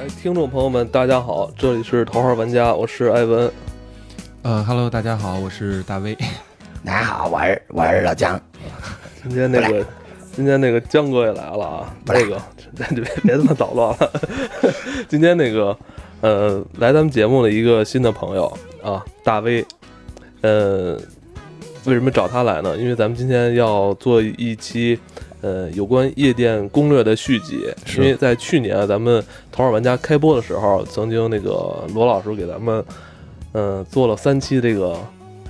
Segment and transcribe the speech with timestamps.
[0.00, 3.50] 哎，听众朋友们，大家好，这里是头号玩家，我是艾文。
[4.42, 6.16] 呃，Hello，大家好，我是大威。
[6.86, 8.40] 大家好，我是我是老姜。
[9.24, 9.84] 今天那个，
[10.36, 11.96] 今天那个姜哥也来了啊。
[12.06, 12.40] 那个，
[12.76, 14.12] 别别这么捣乱了。
[15.10, 15.76] 今天那个，
[16.20, 19.66] 呃，来咱们节目的一个新的朋友啊，大威。
[20.42, 20.96] 呃，
[21.86, 22.76] 为什么找他来呢？
[22.76, 24.96] 因为咱们今天要做一期。
[25.40, 27.60] 呃，有关夜店攻略的续集，
[27.96, 32.84] 因为在去年咱们头号玩家开播的时候，曾经那个罗老师给咱们，
[33.52, 34.96] 嗯，做了三期这个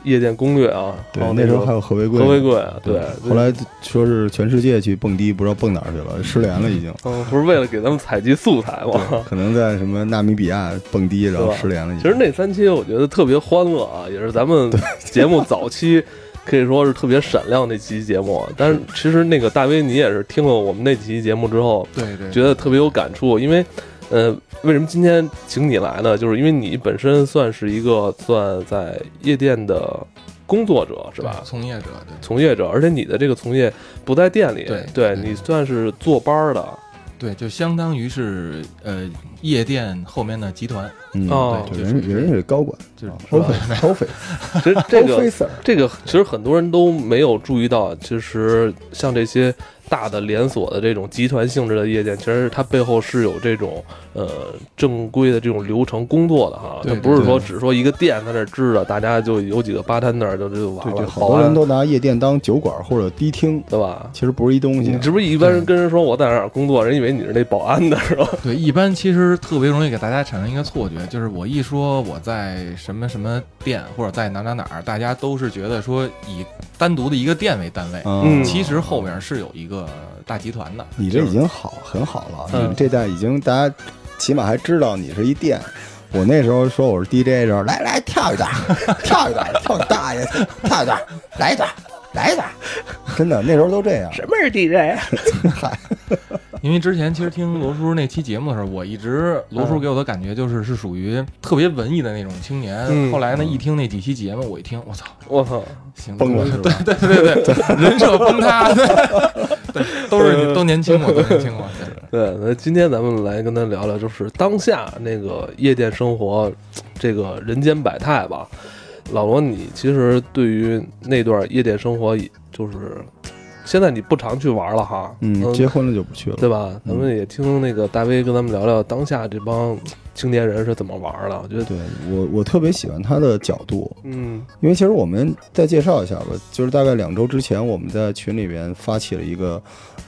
[0.04, 0.94] 夜店攻略啊。
[1.10, 2.20] 对，那时候还有何为贵。
[2.20, 3.00] 何为贵，对。
[3.26, 6.92] 后来说是全世界去蹦迪，不知道蹦哪儿去了，失联了已经。
[7.04, 9.24] 嗯，不是为了给咱们采集素材吗？
[9.26, 11.96] 可能在什么纳米比亚蹦迪， 然后失联了。
[11.96, 14.70] 其实那三期我觉得特别欢乐啊，也是咱们
[15.02, 16.04] 节目早期。
[16.48, 23.38] 可以说是特别闪亮那期节目，但是其实那个大威，你也是听了我们那几期节目之后，对对，觉得特别有感触。
[23.38, 23.64] 因为，
[24.08, 26.16] 呃，为什么今天请你来呢？
[26.16, 29.94] 就是因为你本身算是一个算在夜店的
[30.46, 31.42] 工作者，是吧？
[31.44, 31.84] 从业者，
[32.22, 33.70] 从业者，而且你的这个从业
[34.04, 36.66] 不在店里，对，对你算是坐班的。
[37.18, 39.10] 对，就相当于是呃
[39.42, 40.90] 夜店后面的集团
[41.28, 44.06] 哦，人人是高管，就是收费收费。
[44.62, 45.32] 其实这个
[45.64, 49.54] 这个其实很多人都没有注意到，其实像这些。
[49.90, 53.82] 大的连锁的这种集团性质的夜店，其实它背后是有这种
[54.18, 54.28] 呃
[54.76, 61.06] 正规的这种流程工作的哈，它不是说只说一个店在那支着，大家就有几个吧摊那儿就就完了。
[61.06, 64.10] 好多人都拿夜店当酒馆或者迪厅，对吧？
[64.12, 64.90] 其实不是一东西。
[64.90, 68.28] 你是不是一般人跟人说我在哪儿工作，人以为你是那保安的是吧？
[68.42, 76.44] 对，一般其实特别容易给大家产生一个错觉，就是我一说我在什么什么店或者在哪哪哪儿，大家都是觉得说以
[76.76, 79.88] 单独的一个店为单位，嗯，其实后面是有一个。
[80.28, 82.68] 大集团的，你这已经好很好了。
[82.68, 83.74] 你这代已经大家
[84.18, 85.60] 起码还知道你是一店。
[86.12, 88.50] 我那时候说我是 DJ 的时候，来来跳一段，
[89.02, 90.24] 跳一段， 跳你大爷，
[90.64, 90.98] 跳一段，
[91.38, 91.68] 来一段，
[92.14, 92.48] 来一段。
[93.16, 94.12] 真的那时候都这样。
[94.12, 94.98] 什么是 DJ？
[95.54, 95.78] 嗨。
[96.60, 103.12] 因为之前其实听罗叔那期节目的时候，我一直罗叔给我的感觉就是是属于特别文艺的那种青年。
[103.12, 105.62] 后来呢，一听那几期节目，我一听，我操，我操，
[105.94, 111.64] 行崩了，对对对对，人设崩塌，对，都是都年轻过，都年轻过。
[111.78, 116.50] 对，那今天咱们来跟他聊聊，就是当下那个夜店生活，
[116.98, 118.48] 这个人间百态吧。
[119.12, 122.16] 老罗，你其实对于那段夜店生活，
[122.52, 122.96] 就是。
[123.64, 126.80] 现在你不常去玩了哈，嗯，结婚了就不去了，对吧？
[126.86, 129.76] 咱们也听那个大威跟咱们聊聊当下这帮
[130.14, 131.38] 青年人是怎么玩的。
[131.42, 131.76] 我觉得，对
[132.10, 139.62] 我我特别喜欢他的角度，嗯，因为其实我们再介绍一下吧，就是大概两周之前，我们在群里边发起了一个，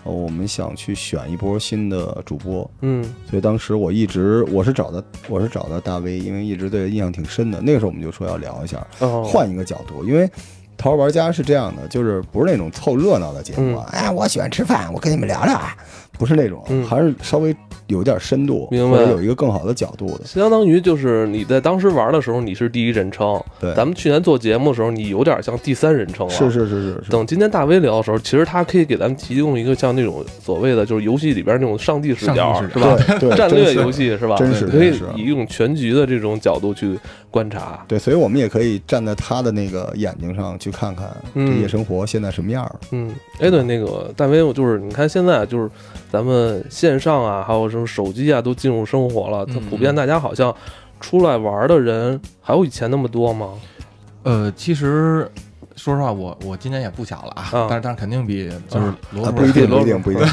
[0.04, 7.60] 呃，我们想去选一波新的主播，嗯，所以当时我一直我是找的我是找的大 V，，因为一直对印象挺深的。
[7.60, 8.86] 那个时候我们就说要聊一下，
[9.24, 10.30] 换一个角度，因为。
[10.76, 13.76] 淘玩家是这样的，就是不是那种凑热闹的节目。
[13.92, 15.76] 哎，我喜欢吃饭，我跟你们聊聊啊，
[16.20, 17.56] 不是那种，还是稍微。
[17.86, 18.98] 有点深度，明白？
[19.10, 23.42] 有一个更好的角度的，相当于就是你在当时玩的时候，你是第一人称。
[23.58, 26.32] 对，咱们去年做节目的时候，你有点像第三人称了。
[26.32, 27.10] 是是是是。
[27.10, 32.96] 等今天大威聊的时候，其实他可以给咱们提供一个像那种所谓的就是游戏里边那种上帝视角，是吧？
[33.36, 34.36] 战略游戏是吧？
[34.36, 36.96] 真是可以以一种全局的这种角度去
[37.30, 37.84] 观察。
[37.88, 42.70] 对，所以我们也可以站在他的那个眼睛上去看看这夜生活现在什么样。
[42.92, 45.68] 嗯，哎，对，那个大威，就是你看现在就是
[46.12, 48.54] 咱们线上啊，还有什么手机啊，都。
[48.60, 50.54] 进入生活了，它普遍大家好像
[51.00, 53.54] 出来玩的人还有以前那么多吗？
[54.22, 55.26] 呃，其实
[55.80, 60.26] 说实话，我我今年也不小了啊，但是但是肯定比就是罗不一定不一定不一定。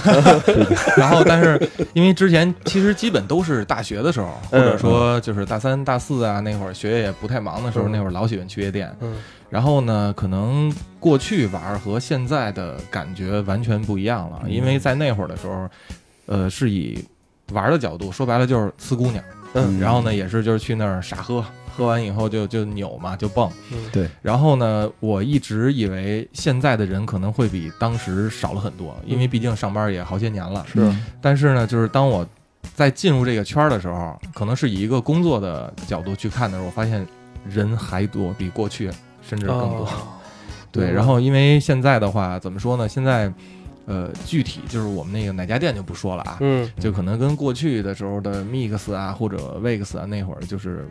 [0.98, 1.58] 然后但是
[1.94, 8.94] 因为之前其实基本都是大学的时候，或者说就是大三大四啊那会儿学业也不太忙的时候，那会儿老喜欢去夜店。
[9.00, 9.16] 嗯，
[9.50, 15.70] 然后呢，可能过去玩和现在的感觉完全不一样了，因为在那会儿的时候，
[16.26, 17.04] 呃，是以。
[17.54, 19.24] 玩的角度说白了就是呲姑娘，
[19.54, 21.42] 嗯，然后呢也是就是去那儿傻喝，
[21.78, 23.48] 喝完以后就就扭嘛就蹦，
[23.94, 30.92] 对，然后呢我一直以为现在的人可能会比当时少了很多，因为毕竟上班也好些年了，是，
[31.22, 32.28] 但是呢就是当我
[32.74, 37.06] 在进入这个圈的时候，可能是以一个工作的角度去看的时候，我发现
[37.48, 38.90] 人还多，比过去
[39.22, 39.88] 甚至更多，
[40.72, 42.90] 对，然后因为现在的话怎么说呢？
[42.90, 43.32] 现在。
[43.90, 50.86] 呃，具体就是我们那个哪家店就不说了啊，嗯，就可能跟过去的时候的 Mix 啊或者 Vex 啊那会儿就是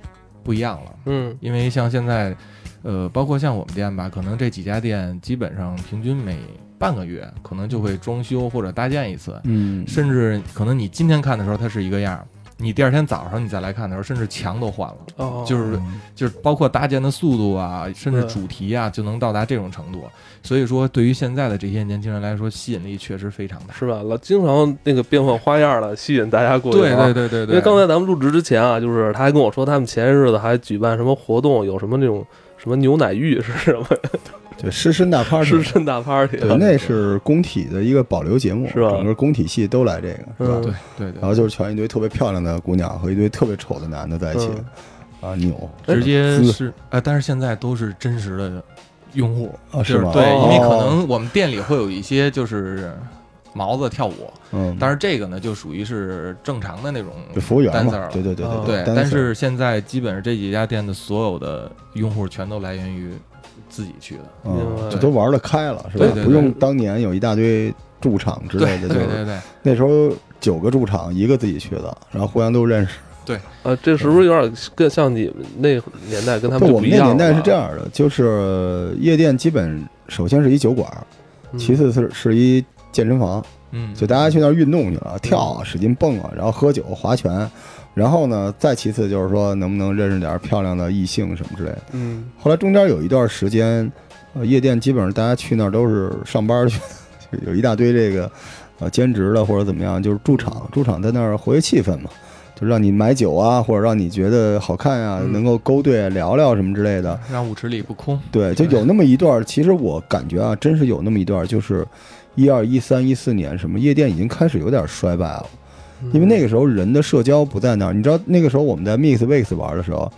[0.47, 2.35] 不一样了，嗯，因为像现在，
[2.83, 6.39] 呃，包括像我们店吧，可能这几家店基本上平均每
[6.79, 12.25] 半个月可能就会装修或者搭建一次，嗯，甚至可能你今天看的时候它是一个样，
[12.59, 15.79] 你第二天早上你再来看的时候，甚至墙都换了，哦，就是
[16.15, 20.05] 就是包括搭建的速度啊，甚至主题啊，就能到达这种程度。
[20.43, 23.75] 所以说，对于现在的这些年轻人来说，吸引力确实非常大。
[23.75, 24.01] 是吧？
[24.03, 32.25] 老经常那个变换花样的，吸引大家过去对对对对对，因为刚才咱们入职之前啊，就是他还跟我说，他们前些日子还举办什么活动，有什么那种
[32.57, 33.87] 什么牛奶浴是什么
[34.59, 38.91] 对，狮身大 party，狮身大 party，对，那是工体的一个保留节目，是吧？
[38.91, 40.59] 整个工体系都来这个，是吧？
[40.59, 40.63] 嗯。
[40.63, 41.21] 对对对。
[41.21, 44.49] 然后就是全一堆特别漂亮的姑娘和一堆特别丑的男的在一起，
[45.21, 45.69] 啊，扭。
[45.87, 48.63] 直接是哎，但是现在都是真实的
[49.13, 50.11] 用户啊是吗？
[50.13, 52.93] 对，因为可哦能我们店里会有一些就是
[53.53, 63.13] 毛子跳舞，嗯，但是这个呢就属于是正常的那种服务员 dancer 嘛了，对对对哦对，但是现在基本上这几家店的所有的用户全都来源于
[63.77, 64.23] 自己去的。
[64.45, 66.07] 嗯明白，这都玩得开了，是吧？
[66.07, 66.15] 对对？
[66.15, 66.25] 对。
[66.25, 69.25] 不用当年有一大堆驻场之类的，就是对对。
[69.27, 72.93] 对，那时候九个驻场，一个自己去的，然后互相都认识。
[73.27, 73.39] 对。
[73.65, 75.69] 呃，这是不是有点更像你们那
[76.09, 80.91] 年代跟他们，就不一样我们那年代是这样的，就是夜店基本首先是一酒馆，
[81.53, 81.59] 嗯。
[81.59, 87.51] 其次是是一健身房，嗯，就大家去那儿运动去了，跳啊，使劲蹦啊，然后喝酒、划拳，
[87.97, 91.83] 然后呢，再其次就是说能不能认识点漂亮的异性什么之类的。
[91.93, 93.91] 嗯后来中间有一段时间，
[94.35, 96.79] 呃，夜店基本上大家去那儿都是上班去，
[97.47, 98.31] 有一大堆这个
[98.81, 102.11] 呃兼职的或者怎么样，就是驻场，驻场在那儿活跃气氛嘛，
[102.55, 107.19] 就让你买酒啊，或者让你觉得好看呀、嗯能够勾兑聊聊什么之类的。
[107.33, 108.21] 让舞池里不空。
[108.31, 111.83] 对，就有那么一段，其实我感觉啊，真是有那么一段，就是
[112.35, 115.47] 一二一三一四年，什么夜店已经开始有点衰败了，
[116.13, 117.93] 因为那个时候人的社交不在那儿。
[117.93, 120.11] 你知道那个时候我们在 Mix Weeks 玩的时候，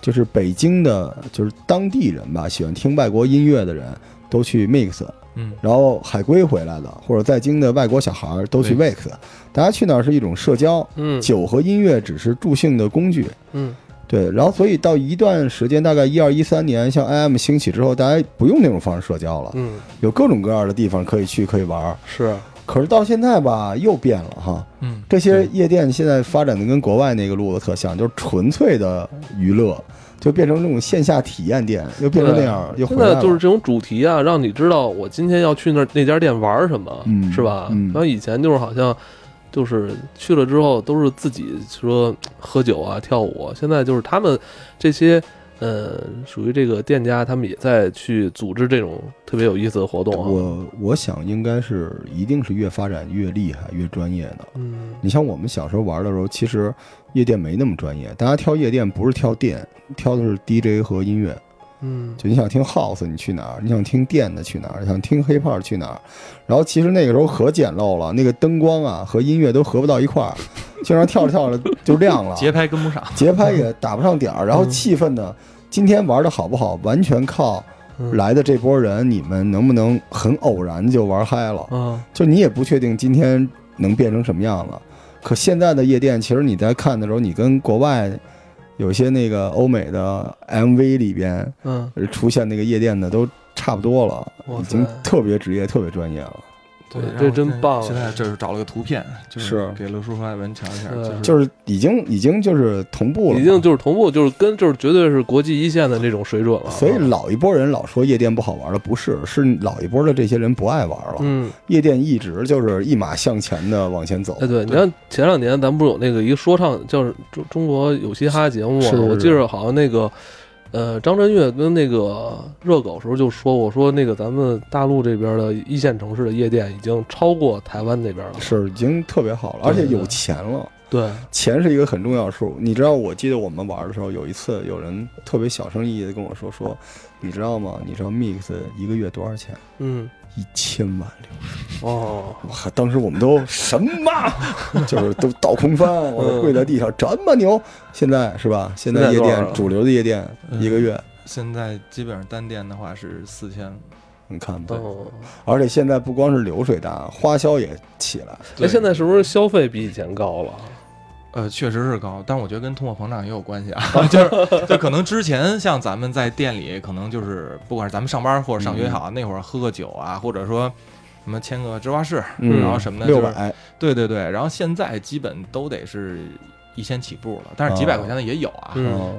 [0.00, 3.86] 就是北京的，就是当地人吧，喜欢听外国音乐的人
[4.30, 9.08] 都去 Mix，嗯，然后海归回来的或者在京的外国小孩儿都去 Weeks，
[9.52, 13.26] 大家去那儿是一种社交，嗯酒和音乐只是助兴的工具。
[13.52, 13.74] 嗯
[14.06, 21.94] 对，然后所以到一段时间，大概一二一三年，像 IM 兴起之后，大家不用那种方式社交了，嗯有各种各样的地方可以去，可以玩。
[22.06, 22.34] 是
[22.68, 24.66] 可是到现在吧，又变了哈。
[24.80, 29.82] 嗯，这些夜店现在发展的跟国外那个路子特像，就是纯粹的娱乐，
[30.20, 33.14] 就变成这种线下体验店，又变成那样，又回现来了。
[33.14, 37.68] 在就是这种主题啊，让你知道我今天要去那那家店玩什么，嗯是吧？
[37.70, 38.94] 嗯然后以前就是好像
[39.50, 44.38] 就是去了之后都是自己说喝酒啊、跳舞啊，现在就是他们
[44.78, 45.22] 这些
[45.60, 50.28] 呃属于这个店家，他们也在去组织这种特别有意思的活动啊。
[50.28, 54.48] 我我想应该是一定是越发展越厉害、越专业的。
[54.54, 56.72] 嗯你像我们小时候玩的时候，其实
[57.12, 59.66] 夜店没那么专业，大家挑夜店不是挑店，
[59.96, 61.36] 挑的是 DJ 和音乐。
[61.80, 63.60] 嗯就你想听 house，你去哪儿？
[63.62, 64.84] 你想听电的去哪儿？
[64.84, 66.00] 想听 hip hop 去哪儿？
[66.44, 70.34] 然后其实那个时候可简陋了，那个灯光啊和音乐都合不到一块儿，
[70.82, 73.02] 经常跳着跳着就亮了，节拍跟不上。
[73.14, 75.34] 节拍也打不上点儿，然后气氛呢，
[75.70, 77.62] 今天玩的好不好，完全靠
[77.98, 81.66] 嗯来的这波人，你们能不能很偶然就玩嗨了？
[81.70, 84.80] 嗯就你也不确定今天能变成什么样了。
[85.22, 88.10] 可现在的夜店，其实你在看的时候，你跟国外
[88.76, 96.36] 有些那个欧美的 MV 里边嗯，出现那个夜店的都差不多了，已经特别职业、特别专业了。
[96.90, 106.70] 对这真棒啊现在这是找了个图片，就是是给刘叔和艾文瞧一下，就是就是已经已经就是同步了，已经就是同步，就是跟就是绝对是国际一线的这种水准了。
[106.70, 111.16] 所以老一波人老说夜店不好玩了，不是，是老一波的这些人不爱玩了。
[111.20, 114.46] 嗯，夜店一直就是一马向前的往前走哎，。
[114.46, 118.82] 对，你看前两年咱们不是有那个一个说唱叫中中国有嘻哈节目吗？
[118.82, 120.10] 是是我记着好像那个
[120.70, 128.40] 呃张震岳跟那个热狗时候就说，我说那个咱们大陆这边的一线城市的夜店已经超过台湾那边了。
[128.40, 130.70] 是已经特别好了，而且有钱了。
[130.90, 132.56] 对，钱是一个很重要的数。
[132.58, 136.74] 你知道，我记得我们玩的时候，有一次有人特别小声翼翼的跟我说说，
[137.20, 137.78] 你知道吗？
[137.84, 139.54] 你知道 Mix 一个月多少钱？
[139.78, 141.28] 嗯，一千万流。
[141.82, 142.54] 哦，哇！
[142.74, 144.10] 当时我们都什么？
[144.86, 147.60] 就是都倒空翻，我都跪在地上，这么牛！
[147.92, 148.72] 现在是吧？
[148.76, 153.72] 现在夜店主流的夜店嗯一个月，现在基本上单店的话是四千，
[154.26, 154.76] 你看吧。
[154.76, 155.06] 哦，
[155.44, 158.38] 而且现在不光是流水大，花销也起来。
[158.56, 160.52] 那，现在是不是消费比以前高了？
[161.32, 170.72] 呃，确实是高，但我觉得跟通货膨胀也有关系啊， 就是就可能之前像咱们在店里，可能就是不管是咱们上班或者上学也好，那会儿喝个酒啊，或者说
[171.24, 176.20] 什么签个芝华士，嗯然后什么的，就是六百，对对对，然后现在基本都得是
[176.74, 178.74] 一千起步了，但是几百块钱的也有啊，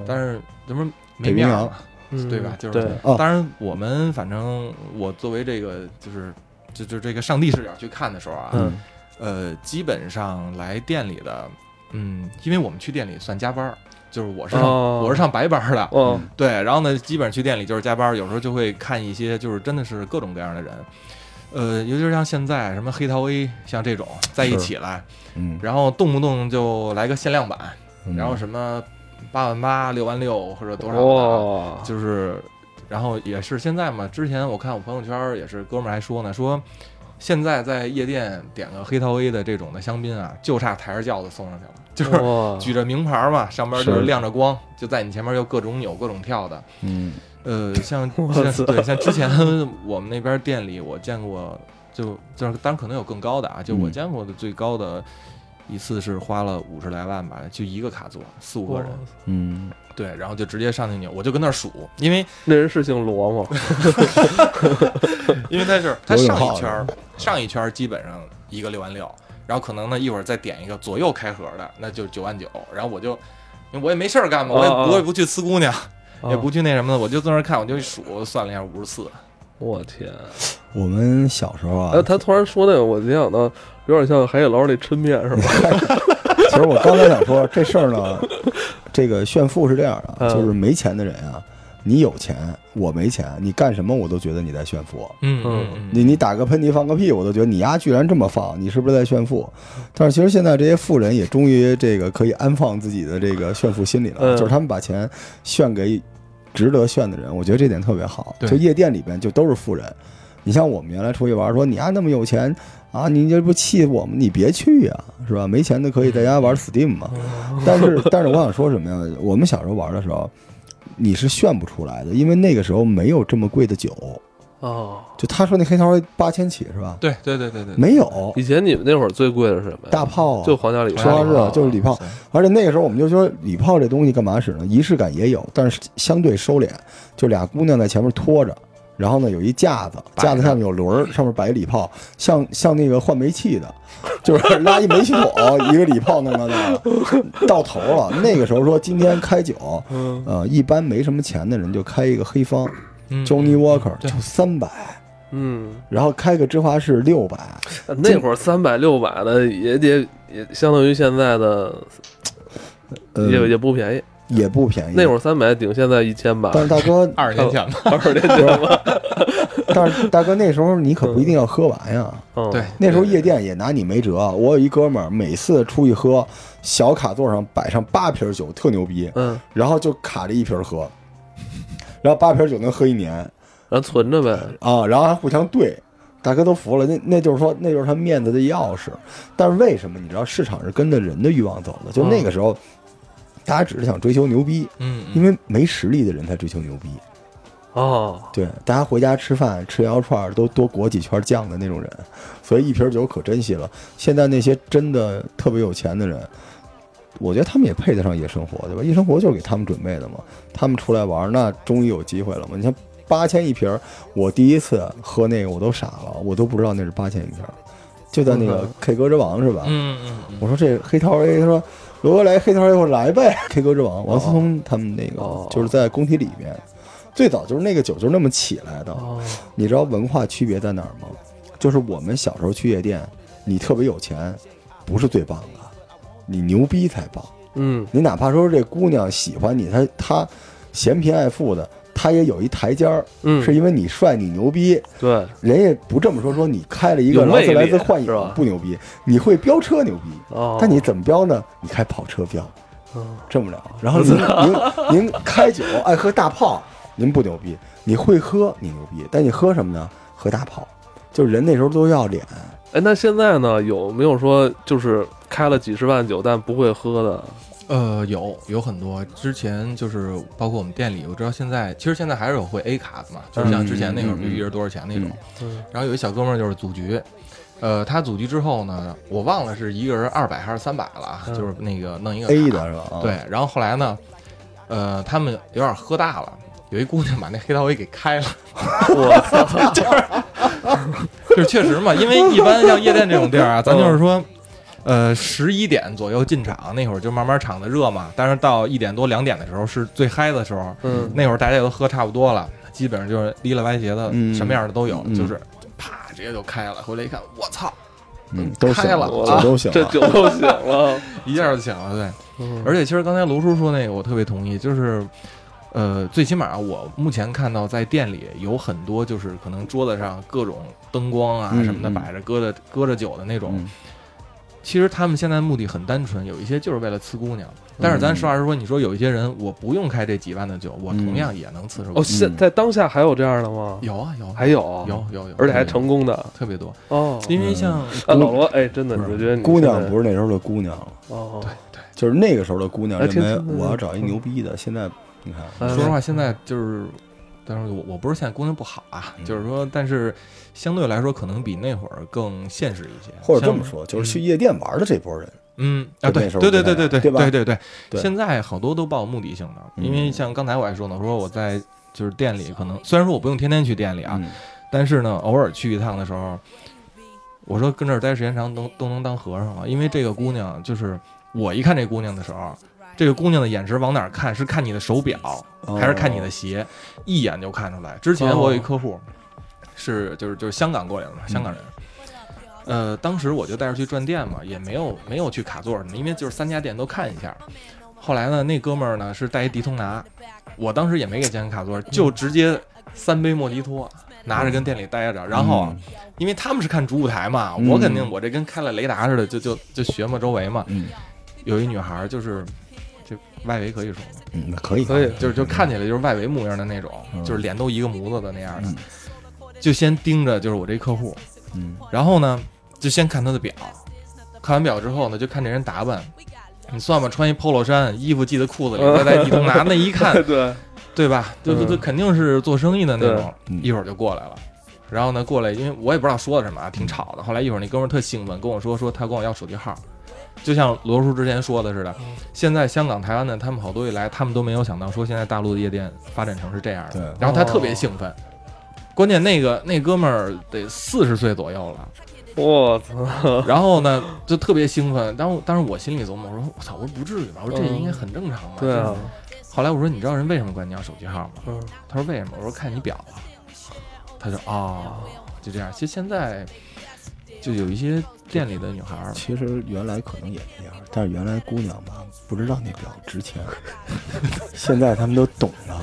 [0.07, 0.85] 但是怎么
[1.17, 1.77] 没北冰洋面儿嘛，
[2.11, 2.55] 嗯，对吧？
[2.57, 6.33] 就是，哦当然我们反正我作为这个就是
[6.73, 8.73] 就就这个上帝视角去看的时候啊，嗯
[9.19, 11.47] 呃，基本上来店里的
[11.91, 13.77] 嗯，因为我们去店里算加班儿，
[14.09, 20.73] 就是我是上、哦我是上白班的，哦，对，然后呢，基本上去店里就是加班，有时候就会看一些就是真的是各种各样的人，
[21.51, 25.03] 呃，尤其是像现在什么黑桃 A 像这种在一起来，
[25.35, 27.57] 嗯，然后动不动就来个限量版，
[28.05, 28.15] 嗯。
[28.15, 28.83] 然后什么
[29.31, 32.41] 八万八、六万六或者多少就是，
[32.87, 36.61] 然后也是现在嘛，之前我看我朋友圈也是哥们儿还说呢，说
[37.17, 43.99] 现在在夜店点个黑桃 A 的这种的香槟啊，就差抬着轿子送上去了， 就是举着名牌嘛，上边就是。
[43.99, 46.63] 是亮着光，就在你前面又各种扭各种跳的。
[46.81, 49.29] 嗯呃， 像像对像之前
[49.85, 51.59] 我们那边店里我见过，
[51.93, 55.03] 就就是当然可能有更高的啊，就我嗯见过的最高的
[55.69, 58.89] 一次是花了五十来万吧，就一个卡座四五个人，
[59.25, 63.49] 嗯，对，然后就直接上去扭，我就跟那儿数，因为 那人是姓罗吗？
[65.49, 69.09] 因为他是他上一圈儿，上一圈儿基本上一个六万六，
[69.47, 73.17] 然后可能呢一会儿再点一个左右开合的，那就九万九，然后我就。
[73.83, 75.71] 我也没事儿干嘛，我也我也不去呲姑娘，
[76.23, 79.05] 也啊不去那什么的，我就在那儿看，我就一数，算了一下五十四。
[79.57, 80.09] 我天！
[80.73, 83.51] 我们小时候啊哎，，他突然说那个，我联想到
[83.87, 85.43] 有点像海底捞那抻面是吧？
[86.49, 88.17] 其实我刚才想说这事儿呢，
[88.93, 91.43] 这个炫富是这样的，嗯就是没钱的人啊，
[91.89, 92.37] 你有钱，
[92.73, 95.09] 我没钱，你干什么我都觉得你在炫富。
[95.23, 99.51] 嗯嗯你你打个喷嚏放个屁，我都觉得你丫居然这么放，你是不是在炫富？
[99.95, 105.09] 但是其实现在这些富人也终于这个可以安放自己的这个炫富心理了，嗯就是他们把钱
[105.43, 105.99] 炫给
[106.53, 108.35] 值得炫的人，我觉得这点特别好。
[108.41, 109.91] 就夜店里边就都是富人，
[110.43, 112.55] 你像我们原来出去玩，说你丫那么有钱
[112.91, 114.19] 啊，你这不气我们？
[114.19, 115.47] 你别去呀、是吧？
[115.47, 117.09] 没钱的可以在家玩 Steam 嘛。
[117.65, 119.15] 但是但是我想说什么呀？
[119.19, 120.29] 我们小时候玩的时候，
[120.99, 123.95] 你是炫不出来的，因为那个时候没有这么贵的酒。
[124.59, 126.97] 哦，就他说那黑桃八千起是吧？
[126.99, 129.89] 对对对对对，没有以前你们那会儿最贵的是什么呀？
[129.89, 131.97] 大炮啊，就皇家礼说炮是啊就是礼炮，
[132.33, 134.65] 而且那个时候我们就说礼炮这东西干嘛使呢？
[134.65, 136.67] 仪式感也有，但是相对收敛，
[137.15, 138.53] 就俩姑娘在前面拖着，
[138.99, 143.73] 然后呢有一架子，架子上面有轮儿，上面摆一礼炮，像像那个换煤气的，
[144.21, 145.31] 就是拉一煤气桶，
[145.71, 148.11] 一个礼炮弄到那儿，到头了。
[148.21, 152.69] 那个时候说今天开酒，嗯，呃，一般没什么钱的人就开一个黑方
[153.07, 154.67] 嗯，Johnny Walker 对就三百，
[155.31, 157.37] 嗯，然后开个芝华士六百，
[157.95, 161.73] 那会儿三百六百的也得也相当于现在的
[163.13, 164.03] 呃，也也不便宜。
[164.29, 164.93] 也不便宜。
[164.95, 168.81] 那会儿三百顶现在一千吧，但是大哥， 二十年前吧， 二十年前吧。
[169.71, 172.11] 但是大哥那时候你可不一定要喝完呀。
[172.35, 174.15] 嗯对，那时候夜店也拿你没辙。
[174.31, 176.25] 我有一哥们儿，每次出去喝，
[176.61, 180.89] 小卡座上摆上八瓶酒，特牛逼，嗯，然后就卡着一瓶喝，
[182.01, 183.13] 然后八瓶酒能喝一年
[183.69, 184.31] 然后存着呗。
[184.59, 185.77] 啊，然后还互相对。
[186.21, 188.89] 大哥都服了，那那就是说，那就是他面子的钥匙。
[189.37, 191.93] 但是为什么你知道市场是跟着人的欲望走的？
[191.93, 192.57] 就那个时候，
[193.49, 196.87] 大家只是想追求牛逼，嗯，因为没实力的人才追求牛逼。
[197.73, 201.89] 哦，对，大家回家吃饭吃羊肉串都多裹几圈酱的那种人，
[202.43, 203.67] 所以一瓶酒可珍惜了。
[203.97, 206.21] 现在那些真的特别有钱的人，
[207.17, 208.83] 我觉得他们也配得上夜生活，对吧？
[208.83, 210.19] 夜生活就是给他们准备的嘛。
[210.53, 212.49] 他们出来玩，那终于有机会了嘛。
[212.55, 212.71] 你像
[213.07, 213.79] 八千一瓶，
[214.13, 217.37] 我第一次喝那个我都傻了，我都不知道那是八千一瓶，
[218.11, 219.63] 就在那个 K 歌之王是吧？
[219.67, 221.63] 嗯嗯嗯，我说这黑桃 A，他说
[222.01, 226.55] 罗哥来黑桃 A，我说来呗， K 歌之王，王思聪他们那个、哦就是在工体里面，
[227.13, 228.93] 最早就是那个酒就是那么起来的。
[228.93, 229.21] 哦，
[229.55, 231.07] 你知道文化区别在哪儿吗？
[231.59, 233.01] 就是我们小时候去夜店，
[233.43, 234.33] 你特别有钱，
[234.85, 235.59] 不是最棒的，
[236.25, 237.23] 你牛逼才棒。
[237.55, 240.29] 嗯，你哪怕说这姑娘喜欢你，她她
[240.71, 241.69] 嫌贫爱富的，
[242.01, 251.43] 她也有一台阶儿，嗯，是因为你帅你牛逼，对，人家不这么说，说你开了一个劳斯莱斯幻影不牛逼，你会飙车牛逼，哦，但你怎么飙呢？
[251.59, 252.49] 你开跑车飙，
[252.95, 253.61] 嗯这么聊。
[253.81, 254.15] 然后您
[254.87, 256.63] 您您开酒爱喝大炮，
[256.95, 259.89] 您不牛逼，你会喝你牛逼，但你喝什么呢？
[260.15, 260.65] 喝大炮，
[261.11, 262.25] 就是人那时候都要脸。
[262.71, 263.61] 哎，那现在呢？
[263.61, 267.23] 有没有说就是开了几十万酒但不会喝的？
[267.69, 275.07] 呃，有有很多，之前就是包括我们店里，我知道现在其实现在还是有会 A 卡的嘛，就是像之前那会儿嗯嗯嗯必须是多少钱那种。
[275.41, 276.99] 嗯然后有一小哥们儿就是组局，
[277.59, 282.83] 呃，他组局之后呢，我忘了是一个人二百还是三百了啊，嗯就是那个弄一个 A 的是吧？
[282.91, 283.95] 啊，对，然后后来呢，
[284.67, 286.33] 呃，他们有点喝大了，
[286.71, 288.25] 有一姑娘把那黑桃 A 给开了，
[288.95, 289.71] 我操！
[291.29, 294.23] 就是确实嘛，因为一般像夜店这种地儿啊， 咱就是说。
[294.83, 298.11] 呃，十一点左右进场，那会儿就慢慢场子热嘛。
[298.15, 305.39] 但是到一点多、两点的时候是最嗨的时候，嗯，那会儿大家也都喝差不多了，基本上就是离了歪斜的，嗯什么样的都有，嗯就是
[305.77, 306.75] 啪直接就开了。
[306.75, 307.73] 回来一看，我操，
[308.31, 309.83] 嗯，都醒开了酒都醒了。
[309.91, 312.09] 酒都醒了， 一下就醒了，对。
[312.41, 315.05] 嗯而且其实刚才卢叔说那个，我特别同意，就是，
[315.73, 320.59] 呃，最起码我目前看到在店里有很多，就是可能桌子上各种
[320.89, 323.51] 灯光啊嗯什么的嗯摆着，搁着搁着酒的那种。
[323.57, 323.69] 嗯
[324.69, 327.49] 其实他们现在目的很单纯，有一些就是为了呲姑娘。
[327.81, 333.79] 但是咱实话实说，你说有一些人，我不用开这几万的酒，我同样也能呲着姑哦，现在当下还有这样的吗？
[333.81, 336.71] 有啊有啊还有有有有，而且还成功的特别多。
[336.89, 337.19] 哦。
[337.27, 340.77] 因为像啊，老罗，哎，真的，我觉得你姑娘不是那时候的姑娘。
[340.77, 344.87] 了，哦，对对，就是那个时候的姑娘哎认为我要找一牛逼的，现在
[345.23, 345.69] 你看，嗯。
[345.69, 346.85] 说实话，现在就是，
[347.43, 349.25] 但是我我不是现在姑娘不好啊，嗯。
[349.25, 350.13] 就是说，但是
[350.53, 353.11] 相对来说，可能比那会儿更现实一些。
[353.21, 357.57] 或者这么，说，就是去夜店玩的这波人，嗯啊，对对对对对对对对对
[357.89, 361.61] 对现在好多都抱目的性的，嗯因为像刚才我还说呢，我说我在
[361.93, 364.29] 就是店里，可能虽然说我不用天天去店里啊，嗯
[364.71, 366.39] 但是呢，偶尔去一趟的时候，
[367.45, 370.99] 我说跟这儿待时间长都都能当和尚了，因为这个姑娘就是
[371.33, 372.55] 我一看这姑娘的时候，
[372.95, 374.33] 这个姑娘的眼神往哪儿看？
[374.35, 375.17] 是看你的手表，
[375.79, 376.65] 还是看你的鞋？
[377.05, 377.97] 一眼就看出来。
[377.97, 378.99] 之前我有一客户
[379.79, 381.61] 是就是就是香港过来的嘛，香港人。
[382.65, 387.35] 呃，当时我就带着去转店嘛，也没有没有去卡座什么，因为就是三家店都看一下。
[387.95, 390.05] 后来呢，那哥们儿呢是带一迪通拿，
[390.55, 392.59] 我当时也没给钱卡座，就直接
[392.93, 393.89] 三杯莫吉托
[394.25, 395.75] 拿着跟店里待着，然后啊，
[396.19, 400.63] 因为他们是看主舞台嘛，嗯我肯定我这跟开了雷达似的，就就就学嘛周围嘛。
[400.67, 400.89] 嗯
[401.45, 402.45] 有一女孩儿就是
[403.03, 404.09] 这外围可以说吗？
[404.33, 408.75] 嗯，可以可以就是就看起来就是外围模样的那种，嗯就是脸都一个模子的那样的嗯，
[409.59, 411.15] 就先盯着就是我这客户，
[411.55, 411.75] 嗯。
[411.91, 412.39] 然后呢
[412.79, 413.53] 就先看他的表，
[414.41, 416.03] 看完表之后呢就看这人打扮。
[416.71, 420.53] 你算吧，穿一 polo 衫，衣服系在裤子里，再在地通拿，那一看， 对，
[420.93, 421.33] 对吧？
[421.43, 424.35] 就就就肯定是做生意的那种，一会儿就过来了。
[424.87, 427.23] 然后呢，过来，因为我也不知道说的什么啊，挺吵的。
[427.23, 429.73] 后来一会儿那哥们儿特兴奋，跟我说说他跟我要手机号，
[430.43, 431.95] 就像罗叔之前说的似的，
[432.33, 436.99] 现在香港、台湾的他们好多一来，他们都没有想到说现在大陆的夜店发展成是这样的。
[436.99, 437.01] 对。
[437.19, 438.13] 然后他特别兴奋，
[438.99, 441.89] 关键那个那哥们儿得四十岁左右了，
[442.35, 445.15] 我操，然后呢就特别兴奋。
[445.15, 448.57] 当当时我心里琢磨，我说我操，我说不至于吧，我说这应该很正常吧。
[448.59, 448.93] 对啊，
[449.53, 451.43] 后来我说你知道人为什么管你要手机号吗？
[451.45, 452.31] 嗯，他说为什么？
[452.39, 453.23] 我说看你表啊。
[454.19, 454.97] 他说哦，
[455.41, 455.71] 就这样。
[455.71, 456.45] 其实现在
[457.41, 463.41] 就有一些店里的女孩儿，其实原来可能也那样，但是原来姑娘吧不知道那表值钱，
[464.53, 465.81] 现在他们都懂了。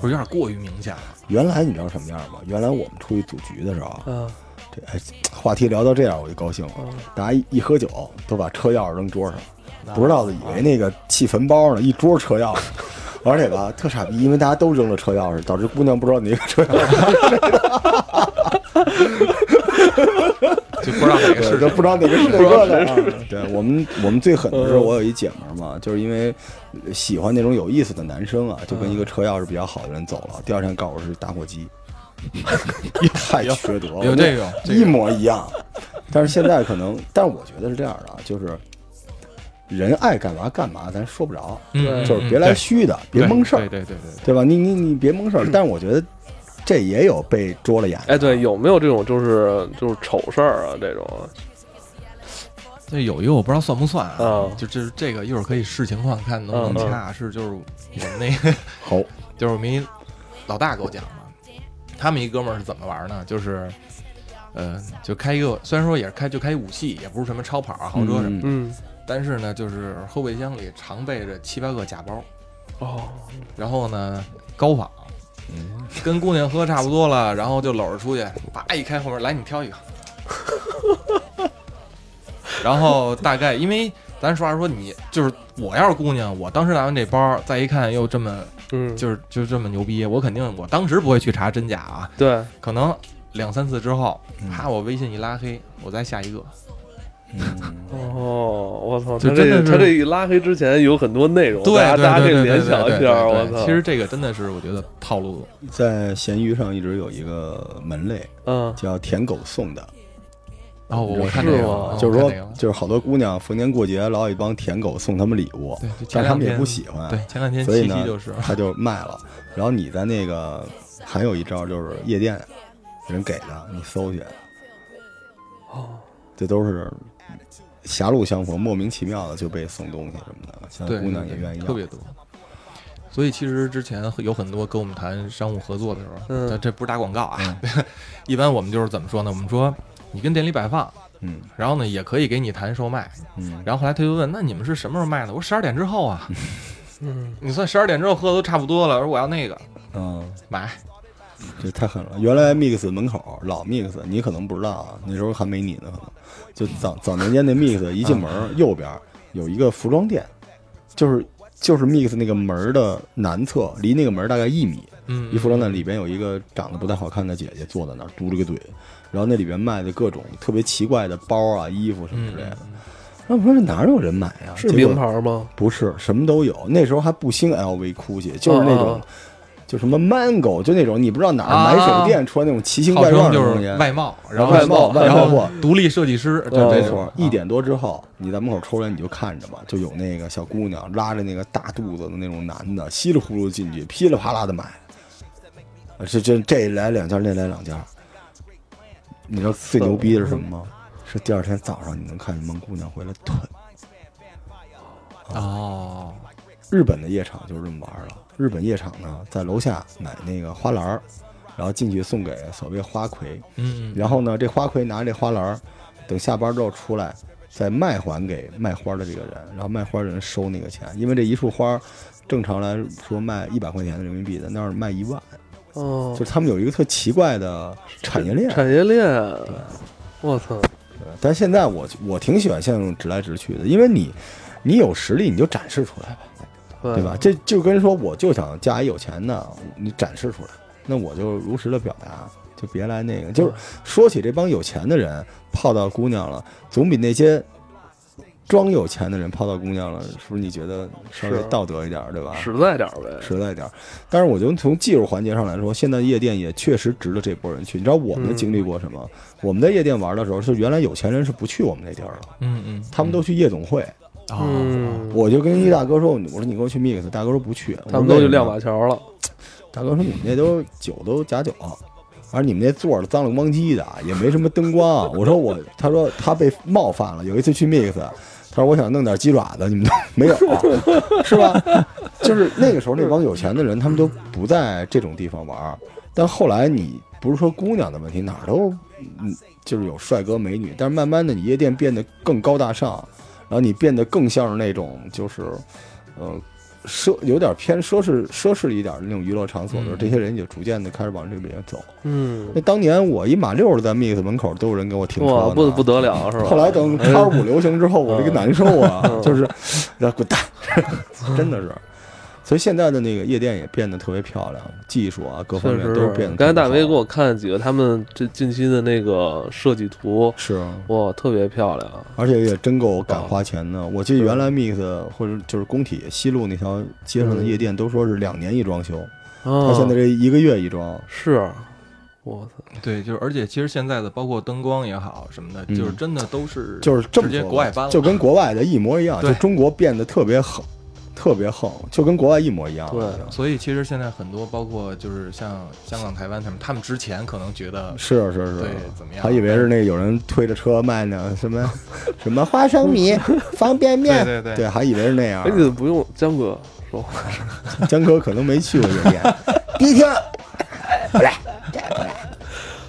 [0.00, 1.02] 不是有点过于明显了。
[1.28, 2.38] 原来你知道什么样吗？
[2.46, 4.26] 原来我们出去组局的时候，嗯
[4.72, 5.00] 这哎
[5.32, 6.72] 话题聊到这样我就高兴了。
[6.78, 7.88] 嗯大家一一喝酒
[8.26, 12.60] 都把车钥匙扔桌上，不知道的以为那个气坟包呢，一桌车钥匙。
[13.22, 16.96] 而且吧，特傻逼，因为大家都扔了车钥匙，导致姑娘不知道哪个车钥匙，
[20.82, 22.84] 就不知道哪个是就不知道哪个是哪个的。
[22.86, 22.96] 啊
[23.28, 26.34] 对我们，我们最狠的是我有一姐们儿嘛，就是因为
[26.92, 30.40] 喜欢那种有意思的男生啊，就跟一个车钥匙比较好的人走了。
[30.44, 31.66] 第二天告诉我是打火机，
[33.14, 35.46] 太缺德了，有这个一模一样。
[36.12, 38.58] 但是现在可能，但是我觉得是这样的啊，就是
[39.68, 44.24] 人爱干嘛干嘛，咱说不着，嗯，就是别来虚的，别蒙事儿，对对对对。
[44.26, 44.42] 对吧？
[44.42, 45.46] 你你你别蒙事儿。
[45.52, 46.02] 但是我觉得
[46.70, 48.14] 这也有被捉了眼的。
[48.14, 50.76] 哎，对，有没有这种就是就是丑事儿啊？
[50.80, 51.04] 这种
[52.86, 57.12] 这有一个我不知道算不算啊嗯，就这这个一会儿可以视情况看能不能掐。
[57.12, 57.56] 是就是我
[57.96, 59.00] 们那 个好，
[59.36, 59.84] 就是我们一
[60.46, 61.52] 老大给我讲的，
[61.98, 63.24] 他们一哥们儿是怎么玩呢？
[63.26, 63.68] 就是
[64.52, 68.72] 呃，就开一个，虽然说也是开就开一武器，也不是什么超跑啊、豪车什么的，嗯
[69.08, 72.22] 但是呢，就是后备箱里常备着七八个假包，
[72.78, 73.08] 哦，
[73.56, 74.24] 然后呢
[74.56, 74.88] 高仿，
[76.04, 79.76] 跟姑娘喝差不多了，然后就搂着出去，叭一开后门，来你挑一个。
[82.62, 88.38] 然后大概因为咱实话说，你就是我要是姑娘，我当时拿完这包，再一看又这么
[88.72, 92.94] 嗯，就是就这么牛逼，我肯定我当时不会去查真假啊，对，可能
[93.32, 94.50] 两三次之后，嗯。
[94.50, 96.69] 啪我微信一拉黑，我再下一个，嗯，
[97.92, 108.74] 哦，我操，他就真的是这他这一拉黑之前有很多内容，对大家大家可以联想一下，我操，其实这个真的是我觉得套路，在闲鱼上一直有一个门类嗯。
[108.76, 109.82] 叫舔狗送的，
[110.88, 115.78] 哦我我看是这个了，就是说就是好多姑娘逢年过节老有一帮舔狗送他们礼物，
[116.12, 119.18] 但他们也不喜欢，对，前两天所以呢就是，他就卖了。
[119.54, 120.66] 然后你在那个
[121.04, 122.40] 还有一招就是夜店
[123.08, 124.20] 人给的，你搜去，
[125.72, 125.88] 哦，
[126.36, 126.90] 这都是
[127.84, 131.64] 狭路相逢，莫名其妙的就被送东西什么的，现在对，姑娘也愿意要。
[131.64, 131.98] 特别多。
[133.10, 137.60] 所以其实之前有很多跟我们谈商务合作的时候，嗯这这不是打广告啊，
[138.28, 139.30] 一般我们就是怎么说呢？
[139.30, 139.74] 我们说
[140.12, 143.10] 你跟店里摆放，嗯然后呢也可以给你谈售卖。
[143.36, 145.32] 嗯，然后后来他就问，那你们是什么时候卖的？
[145.32, 146.28] 我说十二点之后啊。
[147.00, 149.60] 嗯， 你算十二点之后喝的都差不多了，我说我要那个
[149.94, 150.70] 嗯，买。
[151.62, 152.12] 这太狠了。
[152.18, 156.00] 原来 Mix 门口老 Mix，你可能不知道啊，那时候还没你呢，可能
[156.54, 158.88] 就早早年间那 Mix 一进门右边
[159.32, 160.24] 有一个服装店，
[160.94, 161.24] 就是
[161.54, 168.56] 就是 Mix 那个门的南侧，离那个门大概一米，嗯，一服装店里边有一个长得不太好看的姐姐坐在那儿嘟着个嘴，
[169.10, 172.58] 然后那里边卖的各种特别奇怪的包啊、衣服什么之类的。
[173.26, 174.54] 那我说这哪有人买呀？
[174.56, 175.46] 是名牌吗？
[175.54, 176.66] 不是，什么都有。
[176.66, 179.00] 那时候还不兴 LV、GUCCI，就是那种，啊
[179.70, 183.68] 就什么 Mango，就那种你不知道哪儿啊买手店出来那种奇形怪状的东西。
[183.78, 194.64] 外贸，然后外贸外然后贸货独立设计师，就哦这种没错，一点多之后，你在门口抽烟，你就看着吧，就有那个小姑娘拉着那个大肚子的那种男的，稀里糊涂进去，噼里啪啦的买。
[194.64, 197.80] 啊这这这来两件，那来两件。
[199.28, 200.64] 你知道最牛逼的是什么吗？
[201.04, 203.38] 是第二天早上你能看见蒙姑娘回来囤。
[205.40, 206.12] 哦，
[206.70, 208.16] 日本的夜场就是这么玩儿了。
[208.40, 211.02] 日本夜场呢，在楼下买那个花篮儿，
[211.58, 215.60] 然后进去送给所谓花魁，嗯，然后呢，这花魁拿这花篮儿，
[216.08, 217.14] 等下班之后出来，
[217.50, 221.78] 再卖还给卖花的这个人，然后卖花的人收那个钱，因为这一束花，
[222.26, 225.22] 正常来说卖一百块钱的人民币，在那儿卖一万，
[225.74, 228.48] 哦，就是他们有一个特奇怪的产业链。
[228.48, 229.04] 产业链，
[229.44, 229.54] 对
[230.22, 230.58] 我操，
[231.20, 234.10] 但现在我我挺喜欢现在这种直来直去的，因为你
[234.62, 236.46] 你有实力你就展示出来呗，
[236.82, 237.16] 对吧？？
[237.20, 240.48] 这就跟说我就想嫁一有钱的，你展示出来，
[240.86, 243.30] 那我就如实的表达，就别来那个。
[243.32, 243.52] 就是
[243.84, 247.42] 说起这帮有钱的人泡到姑娘了，总比那些
[248.48, 250.40] 装有钱的人泡到姑娘了，是不是？
[250.40, 252.34] 你觉得稍微道德一点，对吧？
[252.34, 253.70] 实在点儿呗，实在点儿。
[254.08, 257.78] 但是我觉得从技术环节上来说，现在夜店也确实值得这波人去。
[257.78, 259.08] 你知道我们嗯经历过什么？
[259.40, 263.86] 我们在夜店玩的时候，是原来有钱人是不去我们那地儿的，嗯嗯，他们都去夜总会。
[264.30, 268.58] 哦，嗯，我就跟一大哥说，我说你给我去 mix，大哥说不去，他们都去亮马。
[268.60, 268.98] 桥了，
[269.72, 271.52] 大哥说你们那都酒都假酒，
[272.30, 275.12] 而你们那座儿脏了咣叽的，也没什么灯光。
[275.14, 277.24] 我说我，他说他被冒犯了。
[277.24, 280.36] 有一次去 mix，他说我想弄点鸡爪子，你们都 没有，
[281.24, 281.60] 是吧？
[282.22, 285.76] 就是那个时候那帮有钱的人，他们都不在这种地方玩。
[286.14, 288.72] 但后来你不是说姑娘的问题，哪儿都
[289.18, 293.02] 嗯，就是有帅哥美女，但是慢慢的你夜店变得更高大上，
[293.50, 295.42] 然后你变得更像是那种就是，
[296.18, 296.40] 呃。
[296.86, 301.78] 奢有点偏奢侈奢侈一点的那种娱乐场所的时候，嗯这些人也逐渐的开始往这边走。
[302.04, 306.44] 嗯，那当年我一马六的在 Mix 门口都有人给我停车不不得了是吧？
[306.44, 309.46] 后来等叉五流行之后，我这个难受啊，嗯就是
[309.98, 310.40] 让滚蛋，
[311.36, 311.70] 真的是。
[312.50, 316.34] 所以现在的那个夜店也变得特别漂亮，技术啊各方面都变得。
[316.34, 320.74] 刚才大威给我看了几个他们这近期的那个设计图，是，啊。
[320.88, 321.88] 哇，特别漂亮。
[322.16, 323.86] 而且也真够敢花钱的。
[323.86, 324.74] 我记得原来 Mix
[325.16, 328.98] 或者就是工体西路那条街上的夜店都说是两年一装修，
[329.44, 331.00] 啊，他现在这一个月一装。
[331.06, 331.48] 是，
[332.24, 335.76] 我操，对，就是而且其实现在的包括灯光也好什么的，嗯。
[335.76, 340.64] 就是真的都是就是这么直接国外搬了，就跟国外的一模一样，就中国变得特别横，
[341.20, 342.88] 特别横，就跟国外一模一样。
[342.90, 351.70] 对所以其实现在很多包括就是像香港、台湾他们，他们之前可能觉得是是是对，怎么样，还以为是那有人推着车卖呢， 什么
[352.22, 353.14] 什么花生米、
[353.52, 355.50] 方便面，对对对，还以为是那样哎，。
[355.54, 356.58] 你怎么不用江哥
[356.90, 357.12] 说话？
[357.86, 359.34] 江哥可能没去过夜店，
[359.78, 360.06] 第一听，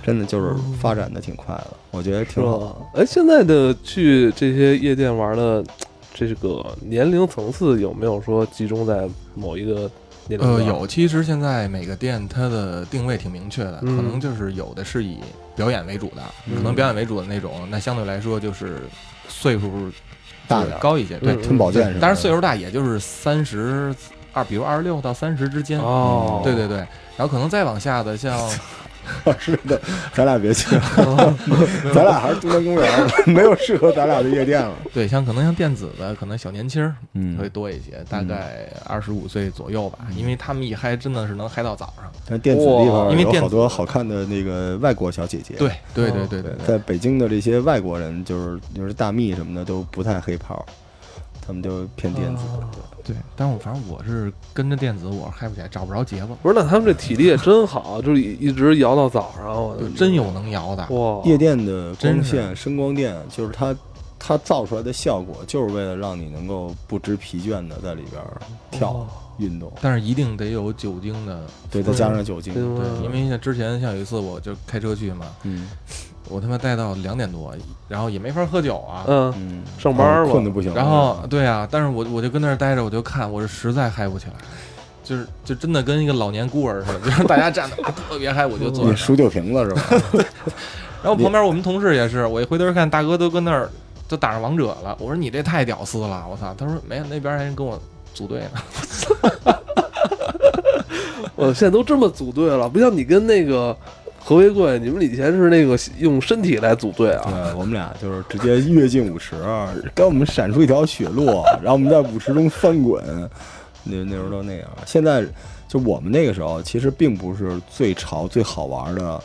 [0.03, 2.57] 真的就是发展的挺快的，我觉得挺好。
[2.57, 2.75] 吧？
[2.95, 5.61] 哎，现在的去这些夜店玩的
[6.13, 9.89] 这个年龄层次有没有说集中在某一个
[10.27, 13.95] 年龄呃，有，其实现在每个店它的定位挺明确的，嗯。
[13.95, 15.17] 可能就是有的是以
[15.55, 16.55] 表演为主的，嗯。
[16.57, 18.77] 可能表演为主的那种，那相对来说就是
[19.27, 19.91] 岁数
[20.47, 23.93] 大点高一些，对，嗯吞宝剑什么的，但是岁数大也就是三十
[24.33, 26.77] 二，比如二十六到三十之间，哦，对对对，
[27.17, 28.37] 然后可能再往下的像
[29.39, 29.79] 是的，
[30.13, 31.35] 咱俩别去了，
[31.93, 32.89] 咱俩还是东南公园，
[33.27, 34.73] 没有适合咱俩的夜店了。
[34.93, 42.11] 对像可能像电子的，可能小年轻儿嗯会多一些，大概二十五岁左右吧，因为他们一嗨真的是能嗨到早上。
[42.27, 45.55] 但电子地方因为好多好看的那个外国小姐姐。
[45.57, 50.65] 对对对对对对，在北京的这些外国人，就是就是大蜜什么的都不太黑炮，
[51.45, 52.43] 他们就偏电子。
[53.03, 60.87] 对，但是我反正我是跟着电子，我是嗨不起来，找不着节奏，不是，那他们这体力也真好，就是一一直摇到早上，我就真有能摇的。
[60.89, 61.21] 哇！
[61.25, 63.75] 夜店的光线、声光电，就是它
[64.19, 68.21] 它造出来的效果，就是为了让你能够不知疲倦的在里边
[68.69, 69.07] 跳哇
[69.39, 69.71] 运动。
[69.81, 75.67] 但是一定得有酒精的，对，再加上酒精，对，因为像之前像有一次我就开车去嘛，嗯
[76.29, 77.53] 我他妈待到两点多，
[77.87, 79.03] 然后也没法喝酒啊。
[79.07, 80.73] 嗯，嗯，上班嘛困的不行。
[80.73, 84.33] 然后对啊，但是我我就跟那儿待着，我就看，我是实在嗨不起来，
[85.03, 88.91] 就是就真的跟一个老年孤儿似的，就是大家站的啊 特别嗨，我就坐着。
[88.91, 89.81] 你数酒瓶子是吧？
[91.03, 93.67] 然后旁边我们同事也是，我一回头看，大哥都跟那儿
[94.07, 94.95] 都打上王者了。
[94.99, 96.53] 我说你这太屌丝了，我操！
[96.57, 97.81] 他说没有，那边还人跟我
[98.13, 98.61] 组队呢。
[101.35, 103.75] 我现在都这么组队了，不像你跟那个
[104.23, 107.23] 何为贵，你们以前是那个用身体来组队啊。
[107.27, 109.35] 对，我们俩就是直接跃进舞池，
[109.95, 111.25] 给我们闪出一条血路，
[111.61, 113.03] 然后我们在舞池中翻滚。
[113.83, 114.67] 那那时候都那样。
[114.85, 115.25] 现在
[115.67, 119.21] 就我们那个时候，其实并不是最潮、最好玩的，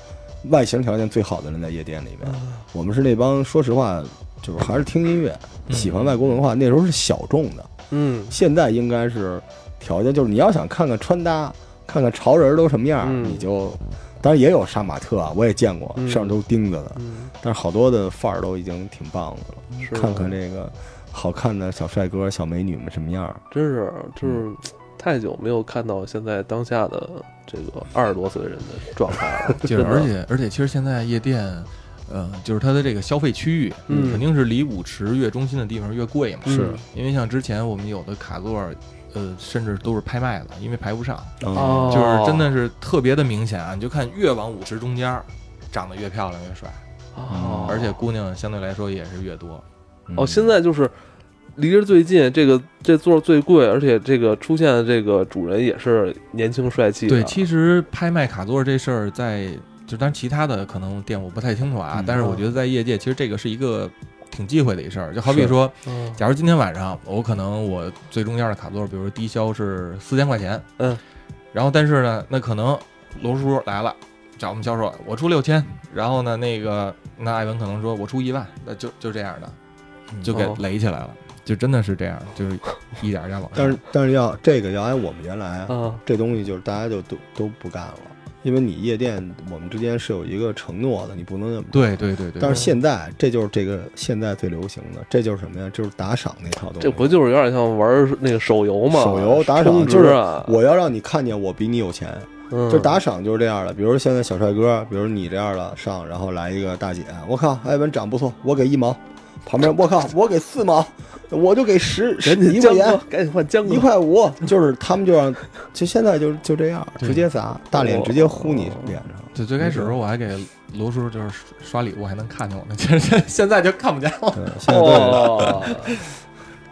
[0.49, 2.33] 外形条件最好的人在夜店里面。
[2.73, 4.03] 我们是那帮，说实话，
[4.41, 5.39] 就是还是听音乐、
[5.71, 7.65] 喜欢外国文化，那时候是小众的。
[7.91, 9.41] 嗯现在应该是
[9.79, 11.53] 条件，就是你要想看看穿搭，
[11.87, 13.71] 看看潮人都什么样，嗯你就。
[14.27, 16.93] 当然也有杀马特啊，我也见过，嗯上面都钉子的。
[16.99, 19.85] 嗯，但是好多的范儿都已经挺棒的了。
[19.89, 20.69] 是看看这个
[21.13, 23.37] 好看的小帅哥、小美女们什么样儿？
[23.53, 24.51] 真是就是
[24.99, 27.09] 太久没有看到现在当下的
[27.47, 31.45] 这个二十多岁人的状态了， 就是而且而且，其实现在夜店，
[32.11, 36.43] 呃，就是它的这个消费区域，嗯肯定是离舞池越中心的地方越贵嘛。
[36.47, 38.61] 是因为像之前我们有的卡座，
[39.17, 43.75] 呃，甚至都是拍卖的，因为排不上，哦，就是真的是特别的明显啊！
[43.75, 45.25] 你就看越往舞池中间儿，
[45.73, 46.69] 长得越漂亮越帅，
[47.15, 49.59] 哦，而且姑娘相对来说也是越多。
[50.17, 50.91] 哦，现在就是
[51.55, 57.17] 离着最近，这个这座最贵，而且这个出现的这个主人也是年轻帅气的。
[57.17, 59.49] 对，其实拍卖卡座这事儿在，
[59.87, 63.91] 就当然其他的可能店我不太清楚啊，嗯但是我觉得在业界，其实这个是一个
[64.37, 65.15] 挺忌讳的一事儿。
[65.15, 70.97] 就好比说，嗯假如今天晚上我可能我最中间的卡座，比如说低消是四千块钱，嗯，
[71.53, 72.79] 然后但是呢，那可能
[73.23, 73.95] 罗叔来了。
[74.39, 79.51] 找我们销售，我出六千，然后呢，那个那艾文可能说我出一万，那就就这样的，
[80.23, 81.11] 就给哦垒起来了，
[81.43, 82.55] 就真的是这样，就是
[83.01, 83.53] 一点儿一点往上。
[83.55, 87.95] 但是但是要这个要按我们原来啊，这东西，就是大家就都都不干了，
[88.47, 89.17] 因为你夜店
[89.51, 91.67] 我们之间是有一个承诺的，你不能那么。
[91.73, 95.69] 对对对对，但是现在这就是这个现在最流行的，这就是什么呀？
[95.73, 96.81] 就是打赏那套东西。
[96.83, 99.03] 这不就是有点像玩那个手游吗？
[99.03, 100.11] 手游打赏就是
[100.47, 102.09] 我要让你看见我比你有钱，
[102.53, 103.75] 嗯就打赏就是这样的。
[103.75, 108.97] 比如现在小帅哥，比如你这样的上，然后来一个大姐，我靠，艾文长不错，我给一毛。
[109.47, 110.85] 旁边我靠，我给四毛，
[111.31, 115.35] 我就给十十赶紧一块钱，，赶紧换江哥一块五，就是他们就让，
[115.73, 119.13] 就现在就就这样，直接砸，大脸直接呼你脸上。
[119.33, 120.37] 就最开始的时候我还给
[120.75, 121.31] 罗叔就是
[121.63, 124.35] 刷礼物还能看见我呢，其实现现在就看不见了。
[124.59, 124.95] 现在对。
[124.95, 125.63] 哦，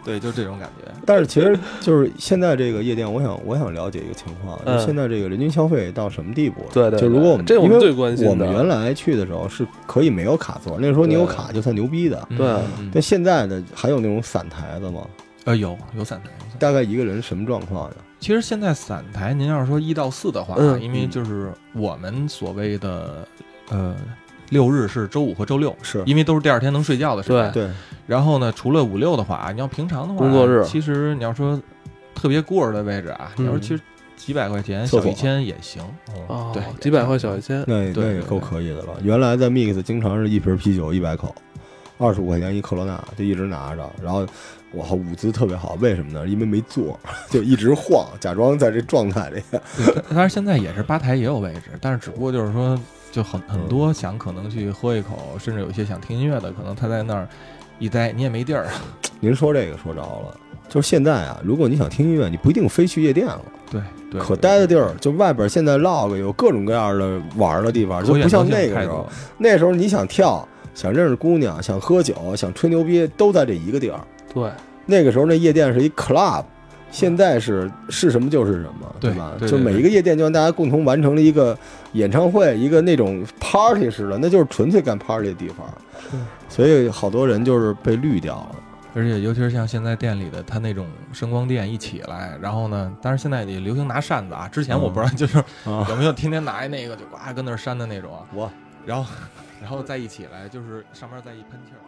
[0.05, 0.89] 对，就这种感觉。
[1.05, 6.67] 但是其实就是现在这个夜店，我想我想了解一个情况，嗯就现在这个人均消费到什么地步了？
[6.71, 12.25] 对对就如果我们这我们最关心的我们原来去的时候是可以没有卡座，那时候你有卡就算牛逼的。
[12.37, 12.47] 对
[12.93, 15.01] 但现在的还有那种散台子吗？
[15.45, 16.29] 呃，有有散台。
[16.29, 17.95] 有散台大概一个人什么状况呀？
[18.19, 23.27] 其实现在散台，您要是说一到四的话，嗯因为就是我们所谓的
[23.69, 23.95] 呃
[24.49, 27.51] 六日是周五和周六，是因为都是第二天能睡觉的时间。
[27.51, 27.69] 对，
[28.05, 31.59] 然后呢，除了五六的话，你要平常的话，工作日其实你要说
[32.13, 33.81] 特别孤儿的位置啊，嗯你要说其实
[34.15, 35.83] 几百块钱小一千也行。
[36.27, 38.93] 哦对几百块小一千，那那也够可以的了。
[39.01, 41.33] 原来在 Mix 经常是一瓶啤酒一百口，
[41.97, 44.25] 二十五块钱一克罗纳，就一直拿着，然后
[44.71, 46.27] 我靠舞姿特别好，为什么呢？
[46.27, 46.97] 因为没坐，
[47.29, 49.41] 就一直晃，假装在这状态里。
[49.77, 52.79] 对当然现在也是吧台也有位置，但是只不过就是说，
[53.15, 57.25] 就很很嗯多想可能去喝一口，甚至有一些想听音乐的，可能他在那儿
[57.79, 58.67] 一待，你也没地儿。
[59.21, 69.07] 您说这个说着了，就是现在啊，如果你想听音乐，你不一定非去夜店了，对对，可待的地儿就外边现在 log 有各种各样的玩的地方，就不像那个时候。
[69.39, 74.01] 那时候你想跳，想认识姑娘，想喝酒，想吹牛逼，都在这一个地儿。
[74.33, 74.51] 对，
[74.85, 76.43] 那个时候那夜店是一 club，
[76.91, 79.33] 现在是是什么就是什么，对吧？
[79.37, 81.57] 对对就每一个夜店就让大家共同完成了一个
[81.93, 85.67] 演唱会，一个那种 party 似的，那就是纯粹干 party 的地方。
[86.47, 88.55] 所以好多人就是被绿掉了。
[88.93, 94.47] 而且尤其是像现在店里的，他那种声光电一起来，然后呢，但是现在也流行拿扇子啊。
[94.47, 98.23] 之前我不知道，就是啊有没有天天拿一那个就呱跟那扇的那种啊。
[98.33, 98.49] 我
[98.85, 99.11] 然后，
[99.59, 101.83] 然后再一起来，就是上面再一喷气儿。